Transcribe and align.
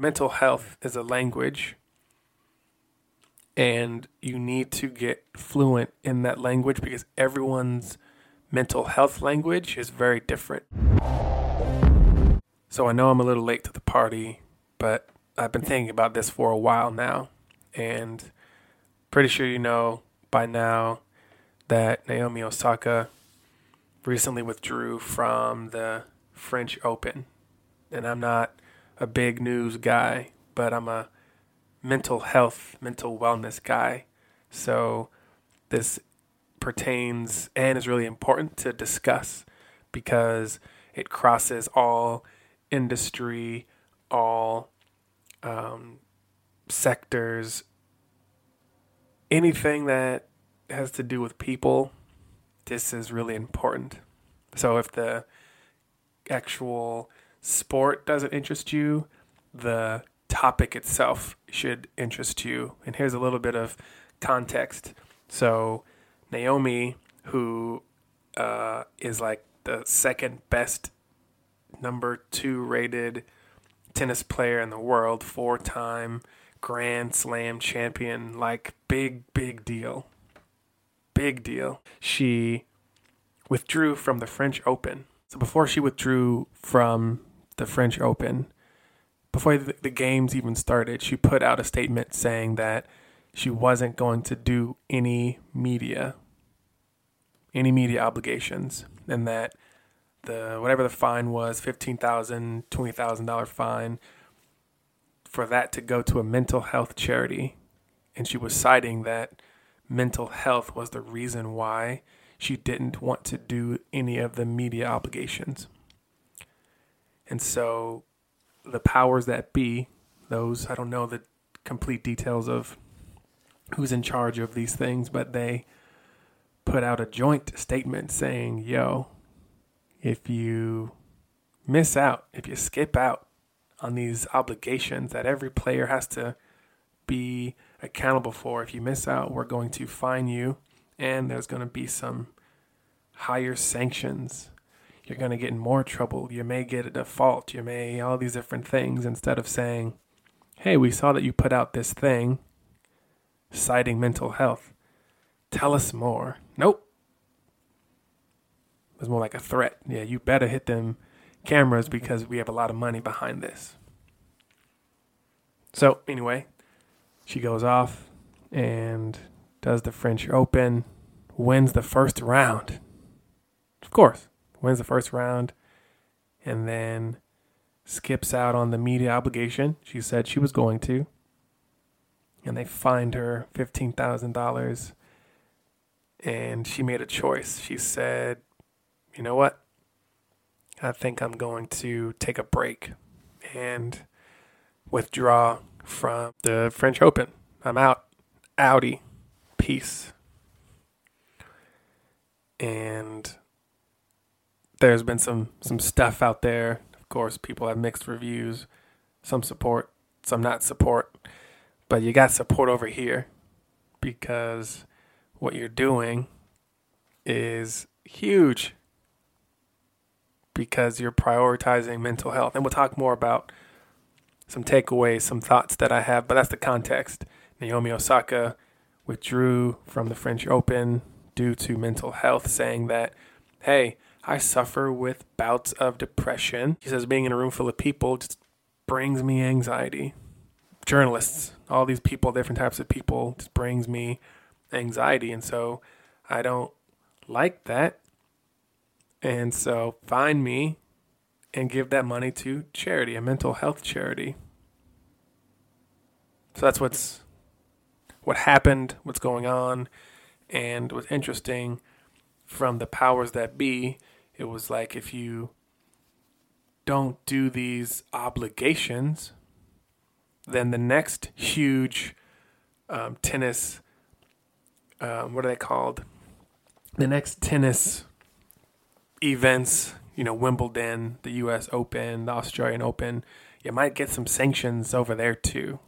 mental 0.00 0.30
health 0.30 0.78
is 0.80 0.96
a 0.96 1.02
language 1.02 1.76
and 3.54 4.08
you 4.22 4.38
need 4.38 4.70
to 4.70 4.88
get 4.88 5.22
fluent 5.36 5.92
in 6.02 6.22
that 6.22 6.40
language 6.40 6.80
because 6.80 7.04
everyone's 7.18 7.98
mental 8.50 8.84
health 8.84 9.20
language 9.20 9.76
is 9.76 9.90
very 9.90 10.18
different. 10.18 10.62
So 12.70 12.86
I 12.86 12.92
know 12.92 13.10
I'm 13.10 13.20
a 13.20 13.24
little 13.24 13.44
late 13.44 13.62
to 13.64 13.72
the 13.72 13.80
party, 13.80 14.40
but 14.78 15.10
I've 15.36 15.52
been 15.52 15.60
thinking 15.60 15.90
about 15.90 16.14
this 16.14 16.30
for 16.30 16.50
a 16.50 16.56
while 16.56 16.90
now 16.90 17.28
and 17.74 18.32
pretty 19.10 19.28
sure 19.28 19.46
you 19.46 19.58
know 19.58 20.00
by 20.30 20.46
now 20.46 21.00
that 21.68 22.08
Naomi 22.08 22.42
Osaka 22.42 23.10
recently 24.06 24.40
withdrew 24.40 24.98
from 24.98 25.70
the 25.70 26.04
French 26.32 26.78
Open. 26.82 27.26
And 27.92 28.06
I'm 28.06 28.20
not 28.20 28.59
a 29.00 29.06
big 29.06 29.40
news 29.40 29.78
guy, 29.78 30.30
but 30.54 30.72
I'm 30.74 30.86
a 30.86 31.08
mental 31.82 32.20
health, 32.20 32.76
mental 32.80 33.18
wellness 33.18 33.60
guy. 33.60 34.04
So 34.50 35.08
this 35.70 35.98
pertains 36.60 37.48
and 37.56 37.78
is 37.78 37.88
really 37.88 38.04
important 38.04 38.58
to 38.58 38.72
discuss 38.72 39.46
because 39.90 40.60
it 40.94 41.08
crosses 41.08 41.68
all 41.74 42.24
industry, 42.70 43.66
all 44.10 44.70
um, 45.42 46.00
sectors, 46.68 47.64
anything 49.30 49.86
that 49.86 50.28
has 50.68 50.90
to 50.92 51.02
do 51.02 51.20
with 51.20 51.38
people. 51.38 51.90
This 52.66 52.92
is 52.92 53.10
really 53.10 53.34
important. 53.34 54.00
So 54.54 54.76
if 54.76 54.92
the 54.92 55.24
actual 56.28 57.10
sport 57.40 58.06
doesn't 58.06 58.32
interest 58.32 58.72
you, 58.72 59.06
the 59.52 60.02
topic 60.28 60.76
itself 60.76 61.36
should 61.50 61.88
interest 61.96 62.44
you. 62.44 62.74
And 62.86 62.96
here's 62.96 63.14
a 63.14 63.18
little 63.18 63.38
bit 63.38 63.54
of 63.54 63.76
context. 64.20 64.94
So, 65.28 65.84
Naomi, 66.30 66.96
who 67.24 67.82
uh, 68.36 68.84
is 68.98 69.20
like 69.20 69.44
the 69.64 69.82
second 69.84 70.40
best 70.50 70.90
number 71.80 72.24
two 72.30 72.62
rated 72.62 73.24
tennis 73.94 74.22
player 74.22 74.60
in 74.60 74.70
the 74.70 74.78
world, 74.78 75.22
four 75.22 75.58
time 75.58 76.22
Grand 76.60 77.14
Slam 77.14 77.58
champion, 77.58 78.38
like 78.38 78.74
big, 78.88 79.22
big 79.32 79.64
deal. 79.64 80.06
Big 81.14 81.42
deal. 81.42 81.80
She 81.98 82.64
withdrew 83.48 83.96
from 83.96 84.18
the 84.18 84.26
French 84.26 84.62
Open. 84.66 85.06
So 85.28 85.38
before 85.38 85.66
she 85.66 85.80
withdrew 85.80 86.46
from 86.52 87.20
the 87.60 87.66
French 87.66 88.00
Open, 88.00 88.46
before 89.32 89.56
the 89.58 89.90
games 89.90 90.34
even 90.34 90.56
started, 90.56 91.02
she 91.02 91.16
put 91.16 91.42
out 91.42 91.60
a 91.60 91.64
statement 91.64 92.14
saying 92.14 92.56
that 92.56 92.86
she 93.34 93.50
wasn't 93.50 93.96
going 93.96 94.22
to 94.22 94.34
do 94.34 94.76
any 94.88 95.38
media, 95.54 96.16
any 97.54 97.70
media 97.70 98.00
obligations, 98.00 98.86
and 99.06 99.28
that 99.28 99.54
the 100.22 100.58
whatever 100.60 100.82
the 100.82 100.88
fine 100.88 101.30
was, 101.30 101.60
fifteen 101.60 101.96
thousand, 101.96 102.68
twenty 102.70 102.92
thousand 102.92 103.26
dollar 103.26 103.46
fine, 103.46 104.00
for 105.24 105.46
that 105.46 105.70
to 105.72 105.80
go 105.80 106.02
to 106.02 106.18
a 106.18 106.24
mental 106.24 106.62
health 106.62 106.96
charity, 106.96 107.56
and 108.16 108.26
she 108.26 108.38
was 108.38 108.54
citing 108.54 109.02
that 109.04 109.42
mental 109.88 110.28
health 110.28 110.74
was 110.74 110.90
the 110.90 111.00
reason 111.00 111.52
why 111.52 112.02
she 112.38 112.56
didn't 112.56 113.02
want 113.02 113.22
to 113.24 113.36
do 113.36 113.78
any 113.92 114.18
of 114.18 114.34
the 114.34 114.46
media 114.46 114.86
obligations. 114.86 115.68
And 117.30 117.40
so 117.40 118.04
the 118.64 118.80
powers 118.80 119.26
that 119.26 119.52
be, 119.52 119.88
those, 120.28 120.68
I 120.68 120.74
don't 120.74 120.90
know 120.90 121.06
the 121.06 121.22
complete 121.64 122.02
details 122.02 122.48
of 122.48 122.76
who's 123.76 123.92
in 123.92 124.02
charge 124.02 124.38
of 124.38 124.54
these 124.54 124.74
things, 124.74 125.08
but 125.08 125.32
they 125.32 125.64
put 126.64 126.82
out 126.82 127.00
a 127.00 127.06
joint 127.06 127.56
statement 127.56 128.10
saying, 128.10 128.58
yo, 128.58 129.08
if 130.02 130.28
you 130.28 130.92
miss 131.66 131.96
out, 131.96 132.26
if 132.32 132.48
you 132.48 132.56
skip 132.56 132.96
out 132.96 133.28
on 133.80 133.94
these 133.94 134.26
obligations 134.34 135.12
that 135.12 135.24
every 135.24 135.50
player 135.50 135.86
has 135.86 136.06
to 136.08 136.34
be 137.06 137.54
accountable 137.82 138.32
for, 138.32 138.62
if 138.62 138.74
you 138.74 138.80
miss 138.80 139.06
out, 139.06 139.32
we're 139.32 139.44
going 139.44 139.70
to 139.70 139.86
fine 139.86 140.26
you 140.26 140.56
and 140.98 141.30
there's 141.30 141.46
going 141.46 141.60
to 141.60 141.66
be 141.66 141.86
some 141.86 142.28
higher 143.14 143.54
sanctions 143.54 144.50
you're 145.10 145.18
going 145.18 145.32
to 145.32 145.36
get 145.36 145.50
in 145.50 145.58
more 145.58 145.82
trouble. 145.82 146.28
You 146.30 146.44
may 146.44 146.62
get 146.62 146.86
a 146.86 146.90
default. 146.90 147.52
You 147.52 147.64
may, 147.64 148.00
all 148.00 148.16
these 148.16 148.34
different 148.34 148.66
things, 148.66 149.04
instead 149.04 149.38
of 149.38 149.48
saying, 149.48 149.94
hey, 150.58 150.76
we 150.76 150.92
saw 150.92 151.12
that 151.12 151.24
you 151.24 151.32
put 151.32 151.52
out 151.52 151.72
this 151.72 151.92
thing 151.92 152.38
citing 153.50 153.98
mental 153.98 154.30
health. 154.30 154.72
Tell 155.50 155.74
us 155.74 155.92
more. 155.92 156.38
Nope. 156.56 156.86
It 158.94 159.00
was 159.00 159.08
more 159.08 159.18
like 159.20 159.34
a 159.34 159.40
threat. 159.40 159.78
Yeah, 159.88 160.02
you 160.02 160.20
better 160.20 160.46
hit 160.46 160.66
them 160.66 160.96
cameras 161.44 161.88
because 161.88 162.26
we 162.26 162.38
have 162.38 162.48
a 162.48 162.52
lot 162.52 162.70
of 162.70 162.76
money 162.76 163.00
behind 163.00 163.42
this. 163.42 163.74
So, 165.72 165.98
anyway, 166.06 166.46
she 167.24 167.40
goes 167.40 167.64
off 167.64 168.08
and 168.52 169.18
does 169.60 169.82
the 169.82 169.92
French 169.92 170.28
Open, 170.28 170.84
wins 171.36 171.72
the 171.72 171.82
first 171.82 172.20
round. 172.20 172.78
Of 173.82 173.90
course 173.90 174.28
wins 174.60 174.78
the 174.78 174.84
first 174.84 175.12
round, 175.12 175.52
and 176.44 176.68
then 176.68 177.18
skips 177.84 178.32
out 178.32 178.54
on 178.54 178.70
the 178.70 178.78
media 178.78 179.10
obligation 179.10 179.76
she 179.82 180.00
said 180.00 180.26
she 180.26 180.38
was 180.38 180.52
going 180.52 180.78
to. 180.78 181.06
And 182.44 182.56
they 182.56 182.64
fined 182.64 183.14
her 183.14 183.46
$15,000. 183.54 184.92
And 186.22 186.66
she 186.66 186.82
made 186.82 187.00
a 187.00 187.06
choice. 187.06 187.60
She 187.60 187.76
said, 187.76 188.38
you 189.14 189.22
know 189.22 189.34
what? 189.34 189.60
I 190.82 190.92
think 190.92 191.20
I'm 191.20 191.32
going 191.32 191.66
to 191.66 192.14
take 192.18 192.38
a 192.38 192.42
break 192.42 192.92
and 193.54 194.04
withdraw 194.90 195.58
from 195.84 196.32
the 196.42 196.70
French 196.74 197.02
Open. 197.02 197.28
I'm 197.64 197.76
out. 197.76 198.04
Audi. 198.56 199.02
Peace. 199.58 200.12
And 202.58 203.36
there's 204.80 205.02
been 205.02 205.18
some 205.18 205.48
some 205.60 205.78
stuff 205.78 206.22
out 206.22 206.42
there. 206.42 206.80
Of 206.98 207.08
course, 207.08 207.36
people 207.38 207.68
have 207.68 207.78
mixed 207.78 208.08
reviews, 208.08 208.66
some 209.22 209.42
support, 209.42 209.90
some 210.22 210.42
not 210.42 210.62
support. 210.62 211.14
But 211.88 212.02
you 212.02 212.12
got 212.12 212.30
support 212.30 212.68
over 212.68 212.86
here 212.86 213.26
because 214.00 214.84
what 215.38 215.54
you're 215.54 215.68
doing 215.68 216.28
is 217.26 217.86
huge 218.04 218.74
because 220.54 221.00
you're 221.00 221.12
prioritizing 221.12 222.00
mental 222.00 222.32
health. 222.32 222.54
And 222.54 222.64
we'll 222.64 222.70
talk 222.70 222.96
more 222.96 223.12
about 223.12 223.50
some 224.46 224.64
takeaways, 224.64 225.22
some 225.22 225.40
thoughts 225.40 225.76
that 225.76 225.92
I 225.92 226.02
have, 226.02 226.26
but 226.26 226.34
that's 226.34 226.48
the 226.48 226.56
context. 226.56 227.24
Naomi 227.60 227.90
Osaka 227.90 228.56
withdrew 229.06 229.76
from 229.86 230.08
the 230.08 230.14
French 230.14 230.46
Open 230.46 231.02
due 231.34 231.54
to 231.54 231.78
mental 231.78 232.12
health, 232.12 232.48
saying 232.48 232.88
that, 232.88 233.14
hey, 233.60 233.96
I 234.24 234.38
suffer 234.38 234.92
with 234.92 235.24
bouts 235.36 235.72
of 235.72 235.98
depression. 235.98 236.76
He 236.80 236.88
says 236.88 237.06
being 237.06 237.24
in 237.24 237.32
a 237.32 237.36
room 237.36 237.50
full 237.50 237.68
of 237.68 237.76
people 237.76 238.16
just 238.16 238.38
brings 238.86 239.22
me 239.22 239.42
anxiety. 239.42 240.14
Journalists, 240.84 241.52
all 241.68 241.86
these 241.86 242.00
people, 242.00 242.32
different 242.32 242.58
types 242.58 242.80
of 242.80 242.88
people, 242.88 243.34
just 243.38 243.54
brings 243.54 243.88
me 243.88 244.20
anxiety. 244.72 245.32
And 245.32 245.42
so 245.42 245.80
I 246.28 246.42
don't 246.42 246.72
like 247.28 247.64
that. 247.64 248.00
And 249.22 249.54
so 249.54 249.96
find 250.06 250.42
me 250.42 250.78
and 251.52 251.70
give 251.70 251.90
that 251.90 252.04
money 252.04 252.30
to 252.30 252.64
charity, 252.72 253.16
a 253.16 253.20
mental 253.20 253.54
health 253.54 253.82
charity. 253.82 254.36
So 256.54 256.66
that's 256.66 256.80
what's 256.80 257.20
what 258.22 258.38
happened, 258.38 258.96
what's 259.02 259.18
going 259.18 259.46
on, 259.46 259.88
and 260.48 260.92
what's 260.92 261.10
interesting 261.10 261.80
from 262.44 262.78
the 262.78 262.86
powers 262.86 263.32
that 263.32 263.56
be 263.56 263.98
it 264.40 264.48
was 264.48 264.70
like 264.70 264.96
if 264.96 265.12
you 265.12 265.50
don't 266.86 267.24
do 267.26 267.50
these 267.50 268.04
obligations, 268.14 269.32
then 270.46 270.70
the 270.70 270.78
next 270.78 271.30
huge 271.34 272.16
um, 272.88 273.18
tennis, 273.20 273.82
um, 274.98 275.34
what 275.34 275.44
are 275.44 275.48
they 275.48 275.56
called? 275.56 276.04
The 276.96 277.06
next 277.06 277.42
tennis 277.42 278.06
events, 279.22 279.92
you 280.16 280.24
know, 280.24 280.32
Wimbledon, 280.32 281.18
the 281.20 281.32
U.S. 281.32 281.68
Open, 281.70 282.24
the 282.24 282.32
Australian 282.32 282.80
Open, 282.80 283.22
you 283.62 283.72
might 283.72 283.94
get 283.94 284.08
some 284.08 284.26
sanctions 284.26 284.94
over 284.94 285.14
there 285.14 285.34
too. 285.34 285.80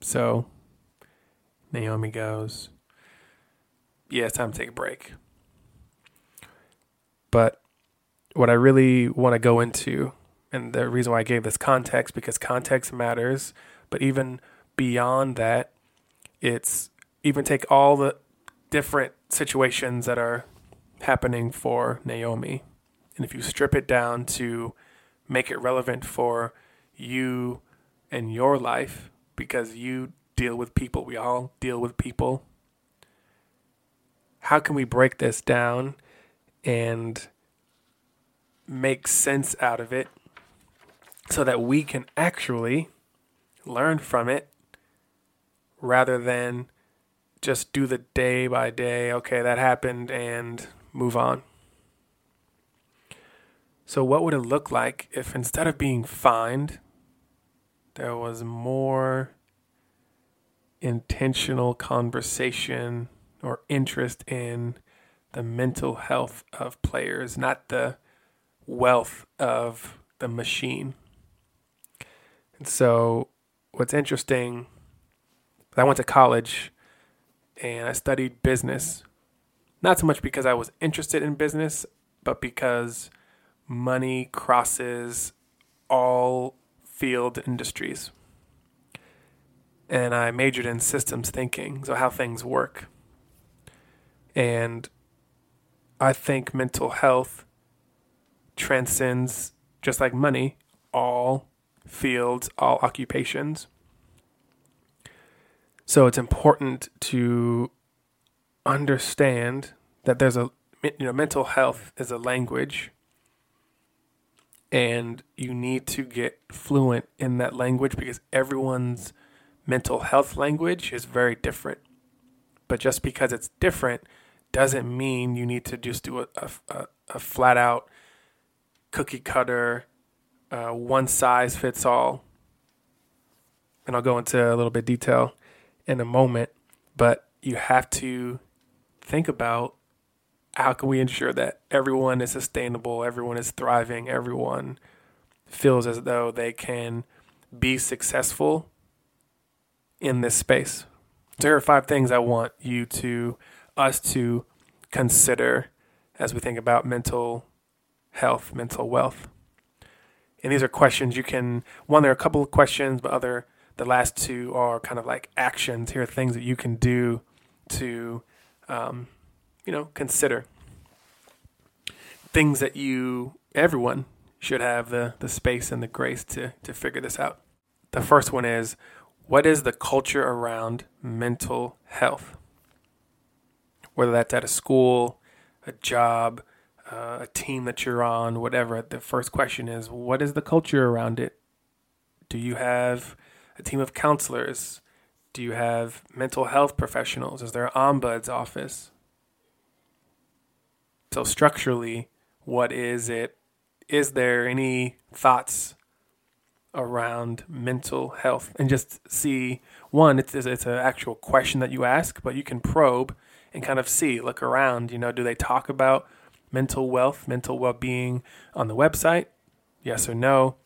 So 0.00 0.46
Naomi 1.70 2.10
goes, 2.10 2.70
Yeah, 4.10 4.24
it's 4.24 4.36
time 4.36 4.50
to 4.50 4.58
take 4.58 4.70
a 4.70 4.72
break. 4.72 5.12
But 7.32 7.60
what 8.34 8.48
I 8.48 8.52
really 8.52 9.08
want 9.08 9.34
to 9.34 9.40
go 9.40 9.58
into 9.58 10.12
and 10.52 10.72
the 10.72 10.88
reason 10.88 11.10
why 11.10 11.20
I 11.20 11.24
gave 11.24 11.42
this 11.42 11.56
context 11.56 12.14
because 12.14 12.38
context 12.38 12.92
matters. 12.92 13.52
But 13.90 14.02
even 14.02 14.40
beyond 14.76 15.36
that, 15.36 15.72
it's 16.40 16.90
even 17.24 17.44
take 17.44 17.68
all 17.70 17.96
the 17.96 18.16
different 18.70 19.12
situations 19.28 20.06
that 20.06 20.18
are 20.18 20.44
happening 21.00 21.50
for 21.50 22.00
Naomi. 22.04 22.62
And 23.16 23.24
if 23.24 23.34
you 23.34 23.42
strip 23.42 23.74
it 23.74 23.88
down 23.88 24.24
to 24.26 24.74
make 25.28 25.50
it 25.50 25.58
relevant 25.58 26.04
for 26.04 26.52
you 26.94 27.60
and 28.10 28.32
your 28.32 28.58
life, 28.58 29.10
because 29.36 29.74
you 29.74 30.12
deal 30.36 30.56
with 30.56 30.74
people, 30.74 31.04
we 31.04 31.16
all 31.16 31.52
deal 31.60 31.80
with 31.80 31.96
people. 31.96 32.44
How 34.40 34.58
can 34.58 34.74
we 34.74 34.84
break 34.84 35.18
this 35.18 35.40
down 35.40 35.94
and 36.64 37.28
make 38.66 39.08
sense 39.08 39.56
out 39.60 39.80
of 39.80 39.92
it 39.92 40.08
so 41.30 41.44
that 41.44 41.60
we 41.60 41.82
can 41.82 42.06
actually 42.16 42.88
learn 43.64 43.98
from 43.98 44.28
it 44.28 44.48
rather 45.80 46.18
than 46.18 46.68
just 47.40 47.72
do 47.72 47.86
the 47.86 47.98
day 47.98 48.46
by 48.46 48.70
day, 48.70 49.12
okay, 49.12 49.42
that 49.42 49.58
happened, 49.58 50.10
and 50.10 50.68
move 50.92 51.16
on. 51.16 51.42
So, 53.84 54.04
what 54.04 54.22
would 54.22 54.32
it 54.32 54.38
look 54.38 54.70
like 54.70 55.08
if 55.12 55.34
instead 55.34 55.66
of 55.66 55.76
being 55.76 56.04
fined, 56.04 56.78
there 57.94 58.16
was 58.16 58.44
more 58.44 59.32
intentional 60.80 61.74
conversation 61.74 63.08
or 63.42 63.60
interest 63.68 64.24
in 64.26 64.76
the 65.32 65.42
mental 65.42 65.96
health 65.96 66.44
of 66.52 66.80
players, 66.82 67.36
not 67.36 67.68
the 67.68 67.96
wealth 68.66 69.26
of 69.38 69.98
the 70.18 70.28
machine? 70.28 70.94
And 72.58 72.68
so, 72.68 73.28
what's 73.72 73.94
interesting, 73.94 74.66
I 75.76 75.84
went 75.84 75.96
to 75.96 76.04
college 76.04 76.72
and 77.62 77.88
I 77.88 77.92
studied 77.92 78.42
business. 78.42 79.02
Not 79.80 79.98
so 79.98 80.06
much 80.06 80.22
because 80.22 80.46
I 80.46 80.54
was 80.54 80.70
interested 80.80 81.22
in 81.22 81.34
business, 81.34 81.84
but 82.22 82.40
because 82.40 83.10
money 83.66 84.28
crosses 84.32 85.32
all 85.88 86.54
field 86.84 87.42
industries. 87.46 88.10
And 89.88 90.14
I 90.14 90.30
majored 90.30 90.66
in 90.66 90.80
systems 90.80 91.30
thinking, 91.30 91.84
so 91.84 91.94
how 91.94 92.10
things 92.10 92.44
work. 92.44 92.86
And 94.34 94.88
I 96.02 96.12
think 96.12 96.52
mental 96.52 96.90
health 96.90 97.44
transcends, 98.56 99.52
just 99.82 100.00
like 100.00 100.12
money, 100.12 100.56
all 100.92 101.46
fields, 101.86 102.50
all 102.58 102.80
occupations. 102.82 103.68
So 105.86 106.08
it's 106.08 106.18
important 106.18 106.88
to 107.12 107.70
understand 108.66 109.74
that 110.02 110.18
there's 110.18 110.36
a 110.36 110.50
you 110.82 110.90
know 110.98 111.12
mental 111.12 111.44
health 111.44 111.92
is 111.96 112.10
a 112.10 112.18
language 112.18 112.90
and 114.72 115.22
you 115.36 115.54
need 115.54 115.86
to 115.86 116.02
get 116.02 116.40
fluent 116.50 117.08
in 117.20 117.38
that 117.38 117.54
language 117.54 117.94
because 117.94 118.20
everyone's 118.32 119.12
mental 119.68 120.00
health 120.00 120.36
language 120.36 120.92
is 120.92 121.04
very 121.04 121.36
different. 121.36 121.78
But 122.66 122.80
just 122.80 123.02
because 123.02 123.32
it's 123.32 123.50
different 123.60 124.02
doesn't 124.52 124.96
mean 124.96 125.34
you 125.34 125.46
need 125.46 125.64
to 125.66 125.76
just 125.76 126.04
do 126.04 126.20
a, 126.20 126.26
a, 126.68 126.86
a 127.08 127.18
flat 127.18 127.56
out 127.56 127.88
cookie 128.90 129.18
cutter, 129.18 129.86
uh, 130.50 130.68
one 130.68 131.08
size 131.08 131.56
fits 131.56 131.84
all. 131.84 132.22
And 133.86 133.96
I'll 133.96 134.02
go 134.02 134.18
into 134.18 134.38
a 134.38 134.54
little 134.54 134.70
bit 134.70 134.84
detail 134.84 135.34
in 135.86 136.00
a 136.00 136.04
moment, 136.04 136.50
but 136.96 137.28
you 137.40 137.56
have 137.56 137.90
to 137.90 138.38
think 139.00 139.26
about 139.26 139.74
how 140.54 140.74
can 140.74 140.88
we 140.88 141.00
ensure 141.00 141.32
that 141.32 141.60
everyone 141.70 142.20
is 142.20 142.30
sustainable, 142.30 143.02
everyone 143.02 143.38
is 143.38 143.50
thriving, 143.50 144.08
everyone 144.08 144.78
feels 145.46 145.86
as 145.86 146.02
though 146.02 146.30
they 146.30 146.52
can 146.52 147.04
be 147.58 147.78
successful 147.78 148.68
in 150.00 150.20
this 150.20 150.34
space. 150.34 150.84
So 151.40 151.48
here 151.48 151.56
are 151.56 151.60
five 151.60 151.86
things 151.86 152.10
I 152.10 152.18
want 152.18 152.52
you 152.60 152.86
to 152.86 153.36
us 153.76 154.00
to 154.00 154.44
consider 154.90 155.70
as 156.18 156.34
we 156.34 156.40
think 156.40 156.58
about 156.58 156.84
mental 156.86 157.46
health, 158.12 158.54
mental 158.54 158.88
wealth. 158.88 159.28
And 160.42 160.52
these 160.52 160.62
are 160.62 160.68
questions 160.68 161.16
you 161.16 161.22
can 161.22 161.64
one 161.86 162.02
there 162.02 162.10
are 162.10 162.14
a 162.14 162.16
couple 162.16 162.42
of 162.42 162.50
questions, 162.50 163.00
but 163.00 163.12
other 163.12 163.46
the 163.76 163.84
last 163.84 164.16
two 164.16 164.52
are 164.54 164.78
kind 164.80 164.98
of 164.98 165.06
like 165.06 165.30
actions. 165.36 165.92
Here 165.92 166.02
are 166.02 166.06
things 166.06 166.34
that 166.34 166.42
you 166.42 166.56
can 166.56 166.76
do 166.76 167.22
to, 167.70 168.22
um, 168.68 169.08
you 169.64 169.72
know, 169.72 169.86
consider. 169.94 170.44
Things 172.32 172.60
that 172.60 172.76
you, 172.76 173.38
everyone, 173.54 174.04
should 174.38 174.60
have 174.60 174.90
the, 174.90 175.14
the 175.20 175.28
space 175.28 175.70
and 175.70 175.82
the 175.82 175.86
grace 175.86 176.24
to, 176.24 176.52
to 176.62 176.74
figure 176.74 177.00
this 177.00 177.18
out. 177.18 177.40
The 177.92 178.00
first 178.00 178.32
one 178.32 178.44
is 178.44 178.76
what 179.26 179.46
is 179.46 179.62
the 179.62 179.72
culture 179.72 180.22
around 180.22 180.84
mental 181.02 181.76
health? 181.84 182.36
Whether 183.94 184.12
that's 184.12 184.34
at 184.34 184.44
a 184.44 184.48
school, 184.48 185.20
a 185.66 185.72
job, 185.72 186.42
uh, 186.90 187.18
a 187.22 187.26
team 187.32 187.64
that 187.64 187.84
you're 187.84 188.02
on, 188.02 188.40
whatever, 188.40 188.82
the 188.82 189.00
first 189.00 189.32
question 189.32 189.68
is 189.68 189.90
what 189.90 190.22
is 190.22 190.32
the 190.32 190.42
culture 190.42 190.88
around 190.88 191.20
it? 191.20 191.38
Do 192.28 192.38
you 192.38 192.54
have 192.54 193.16
a 193.58 193.62
team 193.62 193.80
of 193.80 193.94
counselors? 193.94 194.80
Do 195.32 195.42
you 195.42 195.52
have 195.52 196.02
mental 196.14 196.46
health 196.46 196.76
professionals? 196.76 197.42
Is 197.42 197.52
there 197.52 197.66
an 197.66 197.72
ombuds 197.74 198.28
office? 198.28 198.90
So, 201.12 201.24
structurally, 201.24 202.08
what 202.44 202.72
is 202.72 203.08
it? 203.08 203.36
Is 203.88 204.12
there 204.12 204.48
any 204.48 204.96
thoughts 205.12 205.74
around 206.74 207.44
mental 207.48 208.10
health? 208.10 208.54
And 208.56 208.68
just 208.68 209.00
see 209.10 209.60
one, 209.90 210.18
it's, 210.18 210.34
it's 210.34 210.66
an 210.66 210.72
actual 210.72 211.14
question 211.14 211.60
that 211.60 211.70
you 211.70 211.84
ask, 211.84 212.22
but 212.22 212.34
you 212.34 212.42
can 212.42 212.60
probe 212.60 213.14
and 213.52 213.62
kind 213.62 213.78
of 213.78 213.88
see, 213.88 214.20
look 214.20 214.42
around. 214.42 214.90
You 214.90 214.98
know, 214.98 215.12
do 215.12 215.22
they 215.22 215.34
talk 215.34 215.68
about 215.68 216.06
mental 216.50 216.90
wealth, 216.90 217.26
mental 217.28 217.58
well 217.58 217.72
being 217.72 218.22
on 218.54 218.68
the 218.68 218.76
website? 218.76 219.26
Yes 219.82 220.08
or 220.08 220.14
no? 220.14 220.56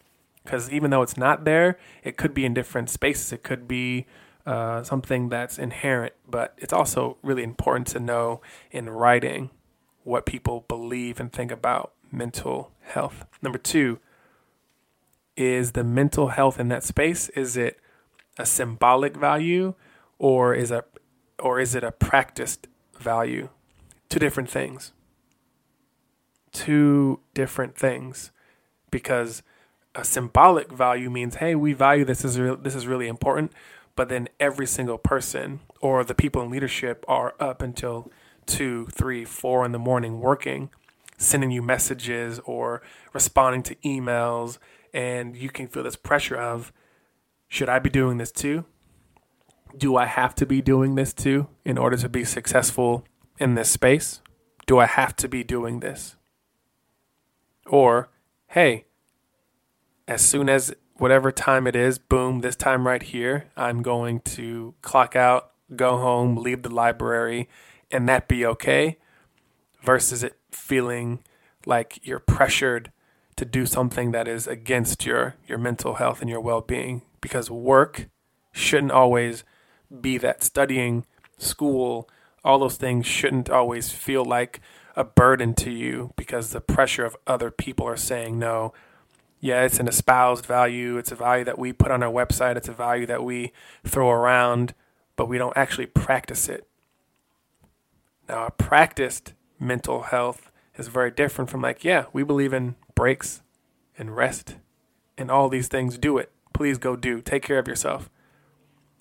because 0.46 0.70
even 0.70 0.90
though 0.90 1.02
it's 1.02 1.16
not 1.16 1.44
there, 1.44 1.76
it 2.02 2.16
could 2.16 2.32
be 2.32 2.44
in 2.44 2.54
different 2.54 2.88
spaces. 2.88 3.32
It 3.32 3.42
could 3.42 3.68
be 3.68 4.06
uh, 4.46 4.84
something 4.84 5.28
that's 5.28 5.58
inherent, 5.58 6.14
but 6.26 6.54
it's 6.56 6.72
also 6.72 7.18
really 7.22 7.42
important 7.42 7.88
to 7.88 8.00
know 8.00 8.40
in 8.70 8.88
writing 8.88 9.50
what 10.04 10.24
people 10.24 10.64
believe 10.68 11.18
and 11.18 11.32
think 11.32 11.50
about 11.50 11.92
mental 12.12 12.70
health. 12.80 13.26
Number 13.42 13.58
two 13.58 13.98
is 15.36 15.72
the 15.72 15.84
mental 15.84 16.28
health 16.28 16.60
in 16.60 16.68
that 16.68 16.84
space. 16.84 17.28
Is 17.30 17.56
it 17.56 17.80
a 18.38 18.46
symbolic 18.46 19.16
value, 19.16 19.74
or 20.18 20.54
is 20.54 20.70
a 20.70 20.84
or 21.38 21.60
is 21.60 21.74
it 21.74 21.84
a 21.84 21.90
practiced 21.90 22.68
value? 23.06 23.48
Two 24.08 24.18
different 24.18 24.50
things. 24.50 24.92
Two 26.52 27.20
different 27.34 27.76
things, 27.76 28.30
because 28.90 29.42
a 29.94 30.04
symbolic 30.04 30.72
value 30.72 31.10
means, 31.10 31.36
hey, 31.36 31.54
we 31.54 31.72
value 31.72 32.04
this. 32.04 32.24
Is, 32.24 32.38
re- 32.38 32.56
this 32.60 32.74
is 32.74 32.86
really 32.86 33.08
important. 33.08 33.52
But 33.94 34.08
then 34.08 34.28
every 34.38 34.66
single 34.66 34.98
person 34.98 35.60
or 35.80 36.04
the 36.04 36.14
people 36.14 36.42
in 36.42 36.50
leadership 36.50 37.04
are 37.08 37.34
up 37.40 37.62
until 37.62 38.10
two, 38.44 38.86
three, 38.92 39.24
four 39.24 39.64
in 39.64 39.72
the 39.72 39.78
morning 39.78 40.20
working, 40.20 40.70
sending 41.16 41.50
you 41.50 41.62
messages 41.62 42.40
or 42.44 42.82
responding 43.12 43.62
to 43.64 43.74
emails. 43.76 44.58
And 44.92 45.36
you 45.36 45.50
can 45.50 45.66
feel 45.68 45.82
this 45.82 45.96
pressure 45.96 46.36
of, 46.36 46.72
should 47.48 47.68
I 47.68 47.78
be 47.78 47.90
doing 47.90 48.18
this 48.18 48.32
too? 48.32 48.64
Do 49.76 49.96
I 49.96 50.06
have 50.06 50.34
to 50.36 50.46
be 50.46 50.60
doing 50.60 50.94
this 50.94 51.12
too 51.12 51.48
in 51.64 51.78
order 51.78 51.96
to 51.96 52.08
be 52.08 52.24
successful 52.24 53.04
in 53.38 53.54
this 53.54 53.70
space? 53.70 54.20
Do 54.66 54.78
I 54.78 54.86
have 54.86 55.14
to 55.16 55.28
be 55.28 55.44
doing 55.44 55.80
this? 55.80 56.16
Or, 57.66 58.10
hey, 58.48 58.84
as 60.08 60.22
soon 60.22 60.48
as 60.48 60.74
whatever 60.94 61.30
time 61.30 61.66
it 61.66 61.76
is, 61.76 61.98
boom, 61.98 62.40
this 62.40 62.56
time 62.56 62.86
right 62.86 63.02
here, 63.02 63.46
I'm 63.56 63.82
going 63.82 64.20
to 64.20 64.74
clock 64.82 65.16
out, 65.16 65.52
go 65.74 65.98
home, 65.98 66.36
leave 66.36 66.62
the 66.62 66.74
library, 66.74 67.48
and 67.90 68.08
that 68.08 68.28
be 68.28 68.46
okay, 68.46 68.98
versus 69.82 70.22
it 70.22 70.36
feeling 70.50 71.20
like 71.64 72.00
you're 72.02 72.18
pressured 72.18 72.92
to 73.36 73.44
do 73.44 73.66
something 73.66 74.12
that 74.12 74.26
is 74.26 74.46
against 74.46 75.04
your, 75.04 75.34
your 75.46 75.58
mental 75.58 75.94
health 75.94 76.20
and 76.20 76.30
your 76.30 76.40
well 76.40 76.60
being. 76.60 77.02
Because 77.20 77.50
work 77.50 78.08
shouldn't 78.52 78.92
always 78.92 79.44
be 80.00 80.18
that. 80.18 80.42
Studying, 80.42 81.04
school, 81.38 82.08
all 82.44 82.58
those 82.58 82.76
things 82.76 83.06
shouldn't 83.06 83.50
always 83.50 83.90
feel 83.90 84.24
like 84.24 84.60
a 84.94 85.04
burden 85.04 85.54
to 85.54 85.70
you 85.70 86.12
because 86.16 86.50
the 86.50 86.60
pressure 86.60 87.04
of 87.04 87.16
other 87.26 87.50
people 87.50 87.86
are 87.86 87.96
saying, 87.96 88.38
no, 88.38 88.72
Yeah, 89.40 89.64
it's 89.64 89.78
an 89.78 89.88
espoused 89.88 90.46
value. 90.46 90.96
It's 90.96 91.12
a 91.12 91.16
value 91.16 91.44
that 91.44 91.58
we 91.58 91.72
put 91.72 91.90
on 91.90 92.02
our 92.02 92.10
website. 92.12 92.56
It's 92.56 92.68
a 92.68 92.72
value 92.72 93.06
that 93.06 93.22
we 93.22 93.52
throw 93.84 94.10
around, 94.10 94.74
but 95.14 95.28
we 95.28 95.38
don't 95.38 95.56
actually 95.56 95.86
practice 95.86 96.48
it. 96.48 96.66
Now, 98.28 98.46
a 98.46 98.50
practiced 98.50 99.34
mental 99.60 100.02
health 100.02 100.50
is 100.76 100.88
very 100.88 101.10
different 101.10 101.50
from 101.50 101.62
like, 101.62 101.84
yeah, 101.84 102.06
we 102.12 102.22
believe 102.22 102.52
in 102.52 102.76
breaks 102.94 103.42
and 103.98 104.16
rest 104.16 104.56
and 105.16 105.30
all 105.30 105.48
these 105.48 105.68
things. 105.68 105.98
Do 105.98 106.18
it. 106.18 106.32
Please 106.52 106.78
go 106.78 106.96
do. 106.96 107.20
Take 107.20 107.42
care 107.42 107.58
of 107.58 107.68
yourself. 107.68 108.10